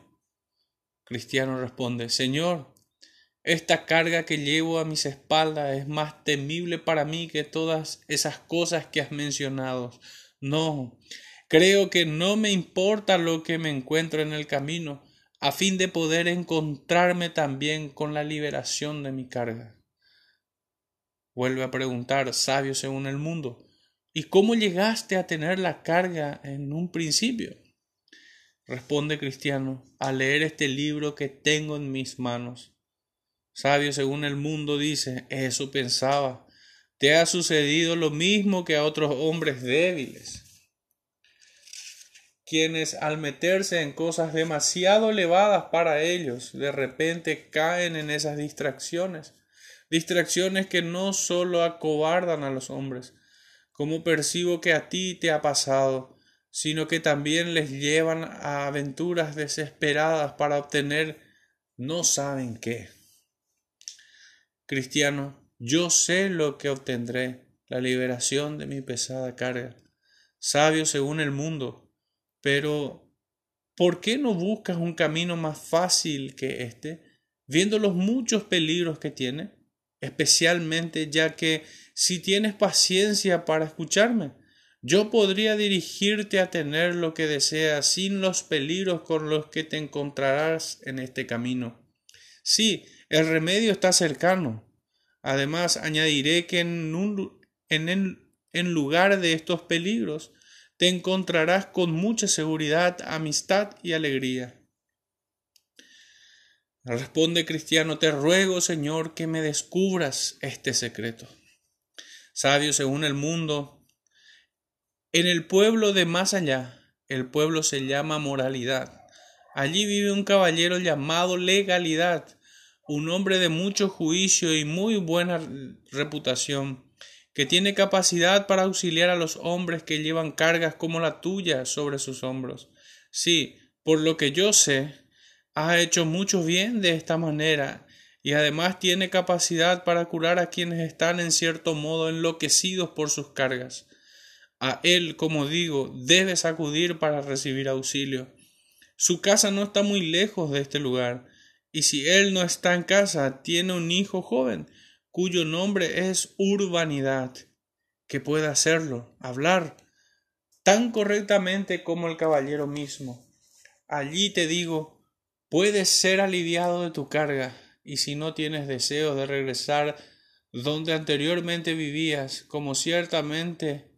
[1.04, 2.72] Cristiano responde, Señor,
[3.44, 8.38] esta carga que llevo a mis espaldas es más temible para mí que todas esas
[8.38, 10.00] cosas que has mencionado.
[10.40, 11.00] No,
[11.48, 15.04] creo que no me importa lo que me encuentro en el camino,
[15.40, 19.76] a fin de poder encontrarme también con la liberación de mi carga.
[21.34, 23.69] Vuelve a preguntar, sabio según el mundo,
[24.20, 27.56] ¿y cómo llegaste a tener la carga en un principio?
[28.66, 32.74] Responde Cristiano, a leer este libro que tengo en mis manos.
[33.54, 36.46] Sabio según el mundo dice, eso pensaba,
[36.98, 40.44] te ha sucedido lo mismo que a otros hombres débiles,
[42.46, 49.34] quienes al meterse en cosas demasiado elevadas para ellos, de repente caen en esas distracciones,
[49.90, 53.14] distracciones que no sólo acobardan a los hombres,
[53.80, 56.20] como percibo que a ti te ha pasado,
[56.52, 61.18] sino que también les llevan a aventuras desesperadas para obtener
[61.78, 62.90] no saben qué.
[64.66, 69.78] Cristiano, yo sé lo que obtendré, la liberación de mi pesada carga.
[70.40, 71.90] Sabio según el mundo,
[72.42, 73.10] pero
[73.78, 77.02] ¿por qué no buscas un camino más fácil que este,
[77.48, 79.59] viendo los muchos peligros que tiene?
[80.02, 84.32] Especialmente ya que si tienes paciencia para escucharme,
[84.82, 89.78] yo podría dirigirte a tener lo que deseas sin los peligros con los que te
[89.78, 91.86] encontrarás en este camino.
[92.44, 94.66] Sí, el remedio está cercano.
[95.22, 96.94] Además, añadiré que en,
[97.68, 100.32] en, en lugar de estos peligros,
[100.78, 104.59] te encontrarás con mucha seguridad, amistad y alegría.
[106.84, 111.28] Responde Cristiano, te ruego, Señor, que me descubras este secreto.
[112.34, 113.86] Sabio según el mundo,
[115.12, 119.08] en el pueblo de más allá, el pueblo se llama moralidad.
[119.56, 122.40] Allí vive un caballero llamado legalidad,
[122.88, 125.42] un hombre de mucho juicio y muy buena
[125.92, 126.86] reputación,
[127.34, 132.00] que tiene capacidad para auxiliar a los hombres que llevan cargas como la tuya sobre
[132.00, 132.70] sus hombros.
[133.12, 135.09] Sí, por lo que yo sé,
[135.56, 137.86] ha hecho mucho bien de esta manera,
[138.22, 143.32] y además tiene capacidad para curar a quienes están en cierto modo enloquecidos por sus
[143.32, 143.88] cargas.
[144.60, 148.34] A él, como digo, debes acudir para recibir auxilio.
[148.98, 151.28] Su casa no está muy lejos de este lugar,
[151.72, 154.70] y si él no está en casa, tiene un hijo joven,
[155.12, 157.34] cuyo nombre es urbanidad,
[158.08, 159.78] que puede hacerlo, hablar,
[160.64, 163.26] tan correctamente como el caballero mismo.
[163.88, 164.99] Allí te digo,
[165.50, 169.98] puedes ser aliviado de tu carga, y si no tienes deseo de regresar
[170.52, 173.90] donde anteriormente vivías, como ciertamente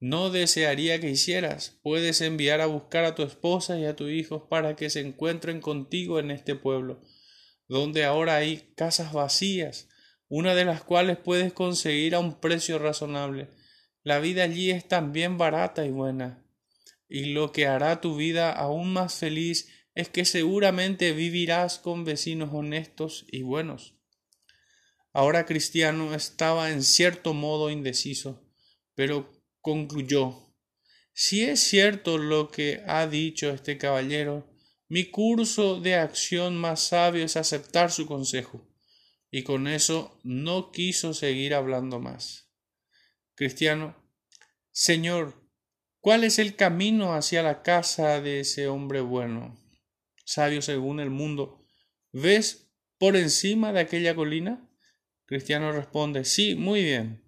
[0.00, 1.78] no desearía que hicieras.
[1.82, 5.60] Puedes enviar a buscar a tu esposa y a tus hijos para que se encuentren
[5.60, 7.02] contigo en este pueblo,
[7.66, 9.88] donde ahora hay casas vacías,
[10.28, 13.48] una de las cuales puedes conseguir a un precio razonable.
[14.02, 16.44] La vida allí es también barata y buena,
[17.08, 22.50] y lo que hará tu vida aún más feliz es que seguramente vivirás con vecinos
[22.52, 23.96] honestos y buenos.
[25.12, 28.48] Ahora Cristiano estaba en cierto modo indeciso,
[28.94, 30.54] pero concluyó
[31.14, 34.48] Si es cierto lo que ha dicho este caballero,
[34.86, 38.72] mi curso de acción más sabio es aceptar su consejo.
[39.32, 42.52] Y con eso no quiso seguir hablando más.
[43.34, 43.96] Cristiano,
[44.70, 45.34] Señor,
[45.98, 49.67] ¿cuál es el camino hacia la casa de ese hombre bueno?
[50.28, 51.64] Sabio según el mundo,
[52.12, 54.68] ¿ves por encima de aquella colina?
[55.24, 57.24] Cristiano responde, sí, muy bien.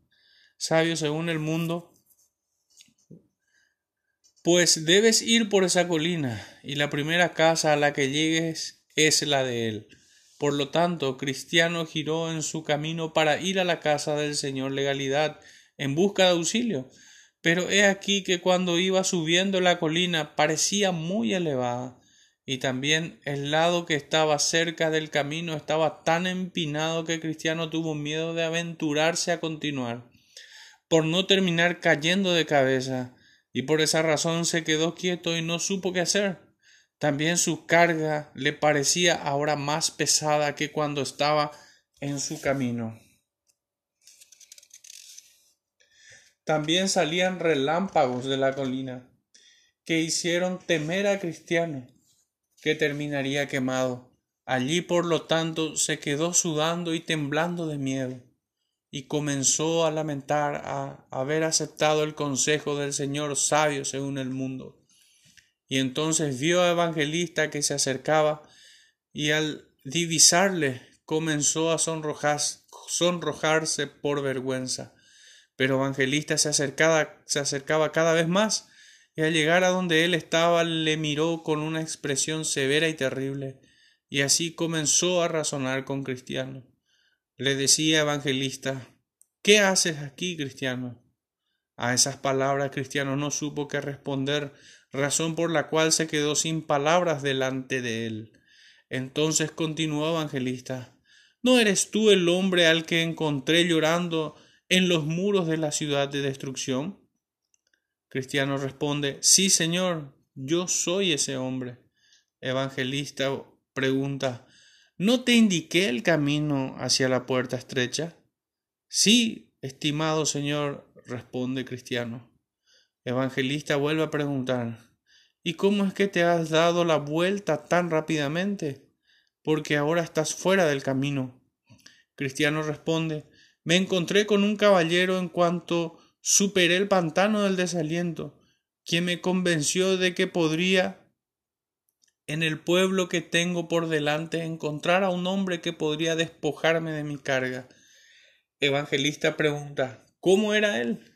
[0.58, 1.94] Sabio según el mundo,
[4.42, 9.22] pues debes ir por esa colina, y la primera casa a la que llegues es
[9.22, 9.88] la de él.
[10.36, 14.72] Por lo tanto, Cristiano giró en su camino para ir a la casa del señor
[14.72, 15.40] legalidad
[15.78, 16.90] en busca de auxilio.
[17.40, 21.99] Pero he aquí que cuando iba subiendo la colina parecía muy elevada,
[22.50, 27.94] y también el lado que estaba cerca del camino estaba tan empinado que Cristiano tuvo
[27.94, 30.10] miedo de aventurarse a continuar,
[30.88, 33.14] por no terminar cayendo de cabeza
[33.52, 36.40] y por esa razón se quedó quieto y no supo qué hacer.
[36.98, 41.52] También su carga le parecía ahora más pesada que cuando estaba
[42.00, 42.98] en su camino.
[46.42, 49.08] También salían relámpagos de la colina,
[49.84, 51.86] que hicieron temer a Cristiano,
[52.60, 54.10] que terminaría quemado.
[54.44, 58.20] Allí, por lo tanto, se quedó sudando y temblando de miedo,
[58.90, 64.82] y comenzó a lamentar a haber aceptado el consejo del Señor sabio según el mundo.
[65.68, 68.42] Y entonces vio a Evangelista que se acercaba,
[69.12, 72.58] y al divisarle comenzó a sonrojarse
[73.86, 74.94] por vergüenza.
[75.54, 78.68] Pero Evangelista se acercaba, se acercaba cada vez más,
[79.16, 83.60] y al llegar a donde él estaba le miró con una expresión severa y terrible,
[84.08, 86.66] y así comenzó a razonar con Cristiano.
[87.36, 88.88] Le decía Evangelista,
[89.42, 91.02] ¿qué haces aquí, Cristiano?
[91.76, 94.52] A esas palabras Cristiano no supo qué responder,
[94.92, 98.32] razón por la cual se quedó sin palabras delante de él.
[98.90, 100.94] Entonces continuó Evangelista,
[101.42, 104.36] ¿no eres tú el hombre al que encontré llorando
[104.68, 106.99] en los muros de la ciudad de destrucción?
[108.10, 111.78] Cristiano responde, Sí, Señor, yo soy ese hombre.
[112.40, 113.30] Evangelista
[113.72, 114.48] pregunta,
[114.98, 118.16] ¿no te indiqué el camino hacia la puerta estrecha?
[118.88, 122.28] Sí, estimado Señor, responde Cristiano.
[123.04, 124.78] Evangelista vuelve a preguntar,
[125.44, 128.90] ¿y cómo es que te has dado la vuelta tan rápidamente?
[129.44, 131.40] Porque ahora estás fuera del camino.
[132.16, 133.24] Cristiano responde,
[133.62, 138.38] me encontré con un caballero en cuanto superé el pantano del desaliento,
[138.84, 141.00] quien me convenció de que podría
[142.26, 147.02] en el pueblo que tengo por delante encontrar a un hombre que podría despojarme de
[147.02, 147.68] mi carga.
[148.60, 151.12] Evangelista pregunta ¿Cómo era él?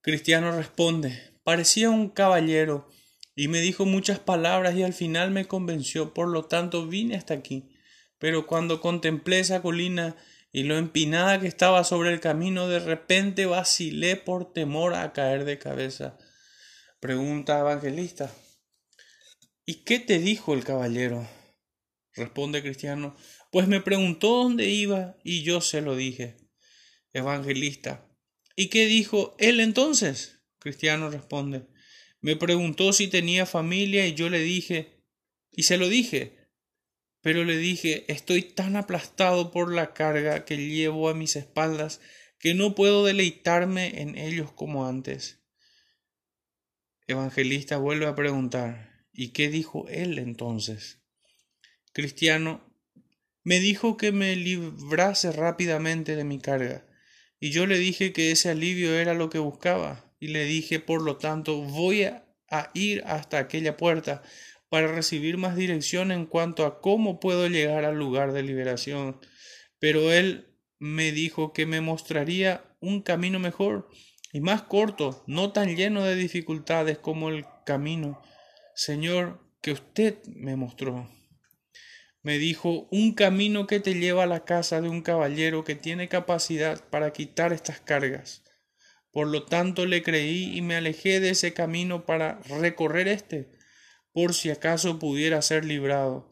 [0.00, 2.88] Cristiano responde Parecía un caballero
[3.34, 7.34] y me dijo muchas palabras y al final me convenció, por lo tanto vine hasta
[7.34, 7.70] aquí.
[8.18, 10.16] Pero cuando contemplé esa colina
[10.52, 15.44] y lo empinada que estaba sobre el camino, de repente vacilé por temor a caer
[15.44, 16.18] de cabeza.
[17.00, 18.34] Pregunta Evangelista.
[19.66, 21.28] ¿Y qué te dijo el caballero?
[22.14, 23.16] Responde Cristiano.
[23.52, 26.36] Pues me preguntó dónde iba y yo se lo dije.
[27.12, 28.08] Evangelista.
[28.56, 30.40] ¿Y qué dijo él entonces?
[30.58, 31.66] Cristiano responde.
[32.20, 35.04] Me preguntó si tenía familia y yo le dije,
[35.52, 36.37] y se lo dije,
[37.20, 42.00] pero le dije estoy tan aplastado por la carga que llevo a mis espaldas
[42.38, 45.40] que no puedo deleitarme en ellos como antes.
[47.06, 48.88] Evangelista vuelve a preguntar
[49.20, 51.00] ¿Y qué dijo él entonces?
[51.92, 52.64] Cristiano
[53.42, 56.86] me dijo que me librase rápidamente de mi carga,
[57.40, 61.02] y yo le dije que ese alivio era lo que buscaba, y le dije, por
[61.02, 62.24] lo tanto, voy a,
[62.74, 64.22] ir hasta aquella puerta,
[64.68, 69.20] para recibir más dirección en cuanto a cómo puedo llegar al lugar de liberación.
[69.78, 73.88] Pero él me dijo que me mostraría un camino mejor
[74.32, 78.22] y más corto, no tan lleno de dificultades como el camino,
[78.74, 81.08] Señor, que usted me mostró.
[82.22, 86.08] Me dijo, un camino que te lleva a la casa de un caballero que tiene
[86.08, 88.42] capacidad para quitar estas cargas.
[89.10, 93.57] Por lo tanto le creí y me alejé de ese camino para recorrer este
[94.12, 96.30] por si acaso pudiera ser librado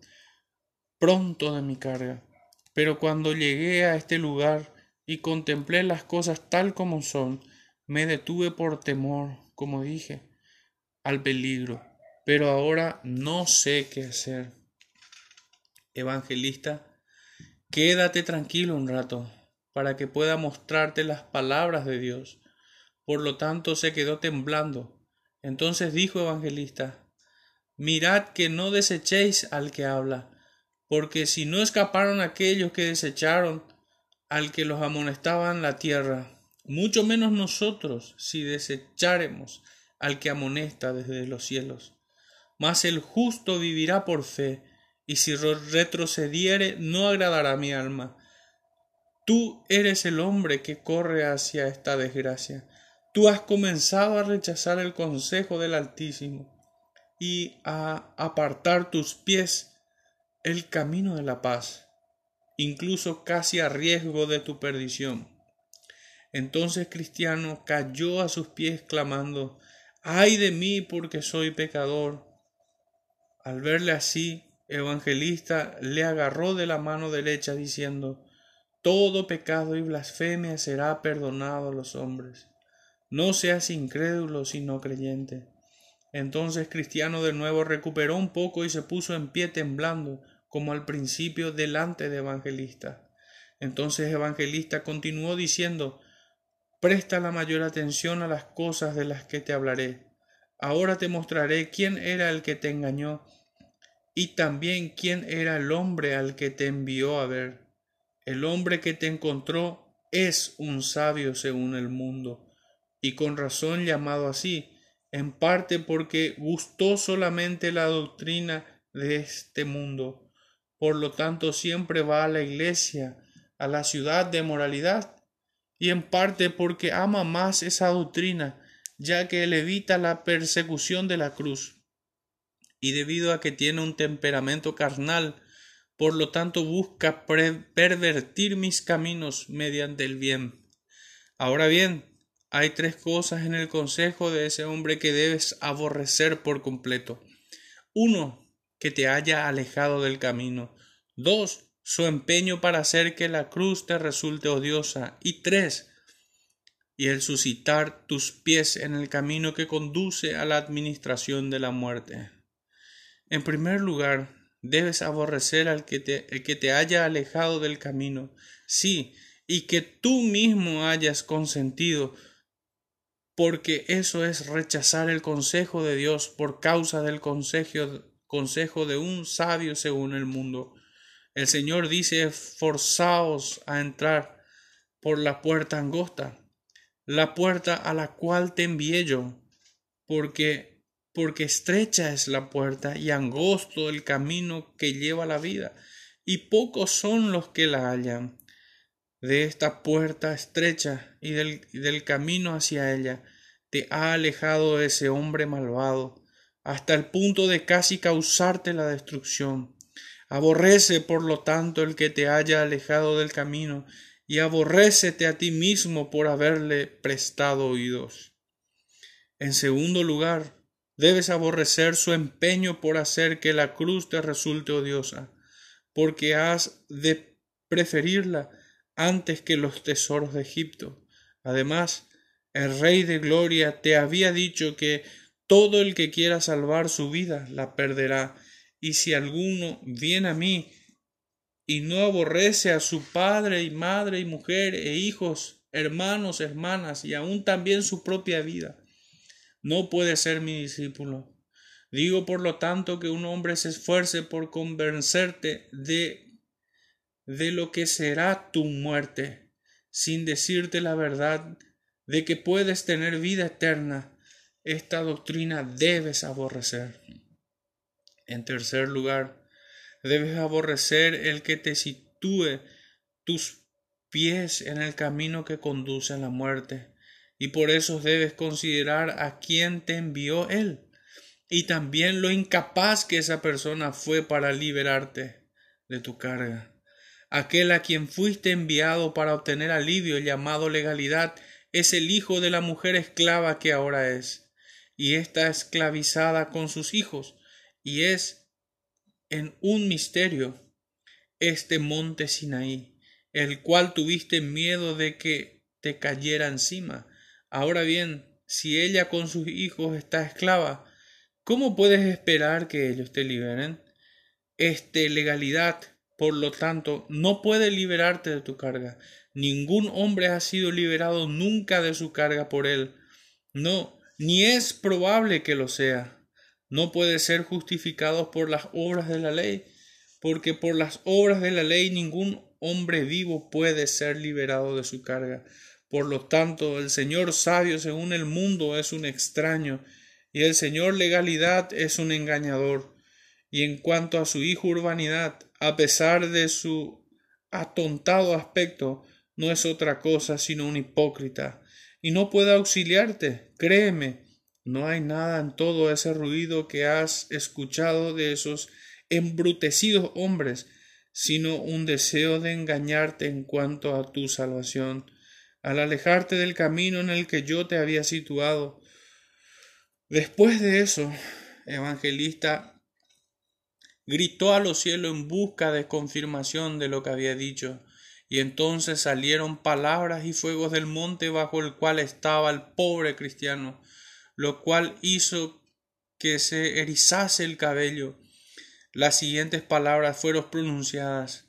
[0.98, 2.22] pronto de mi carga.
[2.72, 4.74] Pero cuando llegué a este lugar
[5.06, 7.40] y contemplé las cosas tal como son,
[7.86, 10.22] me detuve por temor, como dije,
[11.04, 11.82] al peligro.
[12.24, 14.52] Pero ahora no sé qué hacer.
[15.94, 16.84] Evangelista,
[17.70, 19.30] quédate tranquilo un rato,
[19.72, 22.40] para que pueda mostrarte las palabras de Dios.
[23.04, 25.00] Por lo tanto se quedó temblando.
[25.42, 27.05] Entonces dijo Evangelista,
[27.78, 30.30] Mirad que no desechéis al que habla,
[30.88, 33.62] porque si no escaparon aquellos que desecharon
[34.30, 39.62] al que los amonestaba en la tierra, mucho menos nosotros si desecháremos
[39.98, 41.92] al que amonesta desde los cielos.
[42.58, 44.62] Mas el justo vivirá por fe,
[45.04, 48.16] y si retrocediere no agradará mi alma.
[49.26, 52.66] Tú eres el hombre que corre hacia esta desgracia.
[53.12, 56.55] Tú has comenzado a rechazar el consejo del Altísimo
[57.18, 59.72] y a apartar tus pies
[60.44, 61.88] el camino de la paz,
[62.56, 65.28] incluso casi a riesgo de tu perdición.
[66.32, 69.58] Entonces Cristiano cayó a sus pies clamando,
[70.02, 72.26] ay de mí porque soy pecador.
[73.42, 78.24] Al verle así, Evangelista le agarró de la mano derecha diciendo,
[78.82, 82.48] todo pecado y blasfemia será perdonado a los hombres.
[83.10, 85.55] No seas incrédulo sino creyente.
[86.16, 90.86] Entonces Cristiano de nuevo recuperó un poco y se puso en pie temblando, como al
[90.86, 93.06] principio delante de Evangelista.
[93.60, 96.00] Entonces Evangelista continuó diciendo
[96.80, 100.06] Presta la mayor atención a las cosas de las que te hablaré.
[100.58, 103.22] Ahora te mostraré quién era el que te engañó
[104.14, 107.60] y también quién era el hombre al que te envió a ver.
[108.24, 112.54] El hombre que te encontró es un sabio según el mundo,
[113.02, 114.76] y con razón llamado así,
[115.16, 120.30] en parte porque gustó solamente la doctrina de este mundo.
[120.76, 123.16] Por lo tanto, siempre va a la iglesia,
[123.58, 125.16] a la ciudad de moralidad,
[125.78, 128.62] y en parte porque ama más esa doctrina,
[128.98, 131.80] ya que él evita la persecución de la cruz.
[132.78, 135.42] Y debido a que tiene un temperamento carnal,
[135.96, 140.68] por lo tanto busca pervertir mis caminos mediante el bien.
[141.38, 142.04] Ahora bien,
[142.51, 147.22] hay tres cosas en el consejo de ese hombre que debes aborrecer por completo.
[147.94, 148.47] Uno,
[148.78, 150.74] que te haya alejado del camino.
[151.16, 155.18] Dos, su empeño para hacer que la cruz te resulte odiosa.
[155.22, 155.88] Y tres,
[156.97, 161.70] y el suscitar tus pies en el camino que conduce a la administración de la
[161.70, 162.30] muerte.
[163.28, 168.34] En primer lugar, debes aborrecer al que te, que te haya alejado del camino,
[168.66, 169.14] sí,
[169.47, 172.14] y que tú mismo hayas consentido,
[173.37, 179.26] porque eso es rechazar el consejo de Dios por causa del consejo, consejo de un
[179.26, 180.74] sabio según el mundo.
[181.34, 184.43] El Señor dice, forzaos a entrar
[185.01, 186.39] por la puerta angosta,
[187.05, 189.39] la puerta a la cual te envié yo,
[190.07, 190.76] porque
[191.16, 195.74] porque estrecha es la puerta y angosto el camino que lleva la vida,
[196.26, 198.37] y pocos son los que la hallan.
[199.20, 203.22] De esta puerta estrecha y del, del camino hacia ella
[203.70, 206.22] te ha alejado ese hombre malvado,
[206.62, 209.76] hasta el punto de casi causarte la destrucción.
[210.28, 213.86] Aborrece, por lo tanto, el que te haya alejado del camino,
[214.26, 218.34] y aborrécete a ti mismo por haberle prestado oídos.
[219.38, 220.56] En segundo lugar,
[220.96, 225.30] Debes aborrecer su empeño por hacer que la cruz te resulte odiosa,
[225.92, 227.38] porque has de
[227.68, 228.48] preferirla
[228.97, 231.07] antes que los tesoros de Egipto.
[231.44, 232.09] Además,
[232.53, 235.05] el Rey de Gloria te había dicho que
[235.47, 238.34] todo el que quiera salvar su vida la perderá,
[238.80, 240.72] y si alguno viene a mí
[241.66, 247.14] y no aborrece a su padre y madre y mujer e hijos, hermanos, hermanas, y
[247.14, 248.76] aun también su propia vida,
[249.62, 251.32] no puede ser mi discípulo.
[251.90, 256.26] Digo por lo tanto que un hombre se esfuerce por convencerte de
[257.27, 259.51] de lo que será tu muerte,
[259.91, 261.59] sin decirte la verdad
[262.07, 264.16] de que puedes tener vida eterna.
[264.62, 267.01] Esta doctrina debes aborrecer.
[268.27, 269.49] En tercer lugar,
[270.03, 272.61] debes aborrecer el que te sitúe
[273.24, 273.64] tus
[274.11, 276.95] pies en el camino que conduce a la muerte
[277.39, 280.87] y por eso debes considerar a quién te envió Él
[281.49, 285.45] y también lo incapaz que esa persona fue para liberarte
[285.89, 286.76] de tu carga.
[287.31, 291.35] Aquel a quien fuiste enviado para obtener alivio llamado legalidad
[291.72, 294.53] es el hijo de la mujer esclava que ahora es,
[294.97, 297.37] y está esclavizada con sus hijos,
[297.83, 298.49] y es
[299.29, 300.72] en un misterio
[301.41, 302.99] este monte Sinaí,
[303.33, 307.07] el cual tuviste miedo de que te cayera encima,
[307.51, 310.85] Ahora bien, si ella con sus hijos está esclava,
[311.45, 313.81] ¿cómo puedes esperar que ellos te liberen?
[314.57, 318.98] Este legalidad, por lo tanto, no puede liberarte de tu carga.
[319.34, 322.94] Ningún hombre ha sido liberado nunca de su carga por él.
[323.52, 326.18] No, ni es probable que lo sea.
[326.70, 329.64] No puede ser justificado por las obras de la ley,
[330.20, 335.02] porque por las obras de la ley ningún hombre vivo puede ser liberado de su
[335.02, 335.44] carga.
[335.88, 339.84] Por lo tanto, el Señor sabio según el mundo es un extraño,
[340.32, 342.95] y el Señor legalidad es un engañador.
[343.51, 347.07] Y en cuanto a su hijo urbanidad, a pesar de su
[347.51, 349.05] atontado aspecto,
[349.36, 351.62] no es otra cosa sino un hipócrita,
[352.01, 354.24] y no puede auxiliarte, créeme,
[354.64, 358.68] no hay nada en todo ese ruido que has escuchado de esos
[359.09, 360.66] embrutecidos hombres,
[361.12, 365.11] sino un deseo de engañarte en cuanto a tu salvación
[365.62, 368.80] al alejarte del camino en el que yo te había situado.
[370.09, 371.12] Después de eso,
[371.66, 372.76] evangelista
[374.07, 377.82] gritó a los cielos en busca de confirmación de lo que había dicho,
[378.28, 383.80] y entonces salieron palabras y fuegos del monte bajo el cual estaba el pobre cristiano,
[384.34, 385.62] lo cual hizo
[386.18, 388.16] que se erizase el cabello.
[388.92, 391.44] Las siguientes palabras fueron pronunciadas.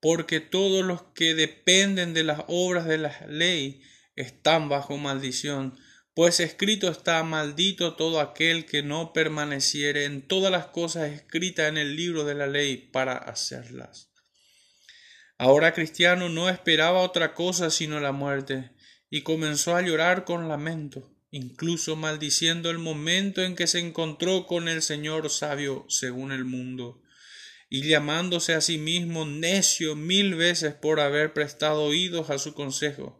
[0.00, 3.82] Porque todos los que dependen de las obras de la ley
[4.16, 5.78] están bajo maldición,
[6.14, 11.78] Pues escrito está maldito todo aquel que no permaneciere en todas las cosas escritas en
[11.78, 14.10] el libro de la ley para hacerlas.
[15.38, 18.72] Ahora Cristiano no esperaba otra cosa sino la muerte,
[19.08, 24.68] y comenzó a llorar con lamento, incluso maldiciendo el momento en que se encontró con
[24.68, 27.02] el Señor sabio según el mundo,
[27.70, 33.18] y llamándose a sí mismo necio mil veces por haber prestado oídos a su consejo.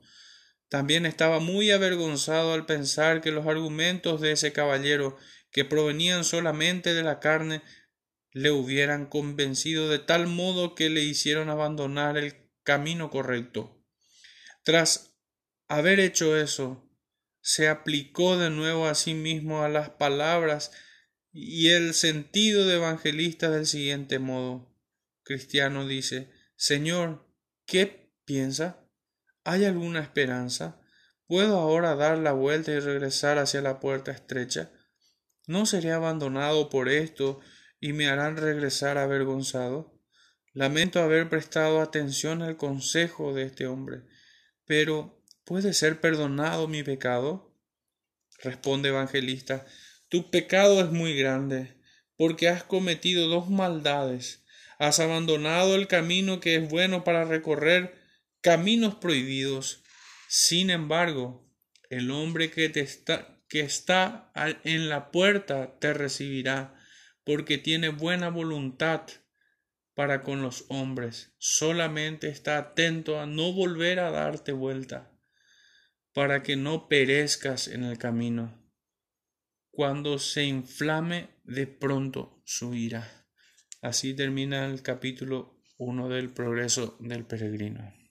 [0.72, 5.18] También estaba muy avergonzado al pensar que los argumentos de ese caballero,
[5.50, 7.60] que provenían solamente de la carne,
[8.30, 13.84] le hubieran convencido de tal modo que le hicieron abandonar el camino correcto.
[14.62, 15.14] Tras
[15.68, 16.90] haber hecho eso,
[17.42, 20.72] se aplicó de nuevo a sí mismo a las palabras
[21.32, 24.74] y el sentido de evangelista del siguiente modo.
[25.22, 27.28] Cristiano dice Señor,
[27.66, 28.81] ¿qué piensa?
[29.44, 30.80] ¿Hay alguna esperanza?
[31.26, 34.70] ¿Puedo ahora dar la vuelta y regresar hacia la puerta estrecha?
[35.46, 37.40] ¿No seré abandonado por esto
[37.82, 40.00] y me harán regresar avergonzado.
[40.54, 44.02] Lamento haber prestado atención al consejo de este hombre,
[44.64, 47.58] pero ¿puede ser perdonado mi pecado?
[48.38, 49.66] Responde Evangelista,
[50.08, 51.76] tu pecado es muy grande,
[52.16, 54.44] porque has cometido dos maldades,
[54.78, 58.01] has abandonado el camino que es bueno para recorrer
[58.42, 59.82] caminos prohibidos.
[60.28, 61.48] Sin embargo,
[61.88, 64.30] el hombre que, te está, que está
[64.64, 66.74] en la puerta te recibirá
[67.24, 69.02] porque tiene buena voluntad
[69.94, 71.34] para con los hombres.
[71.38, 75.12] Solamente está atento a no volver a darte vuelta,
[76.12, 78.58] para que no perezcas en el camino.
[79.70, 83.26] Cuando se inflame de pronto su ira.
[83.80, 88.01] Así termina el capítulo 1 del progreso del peregrino.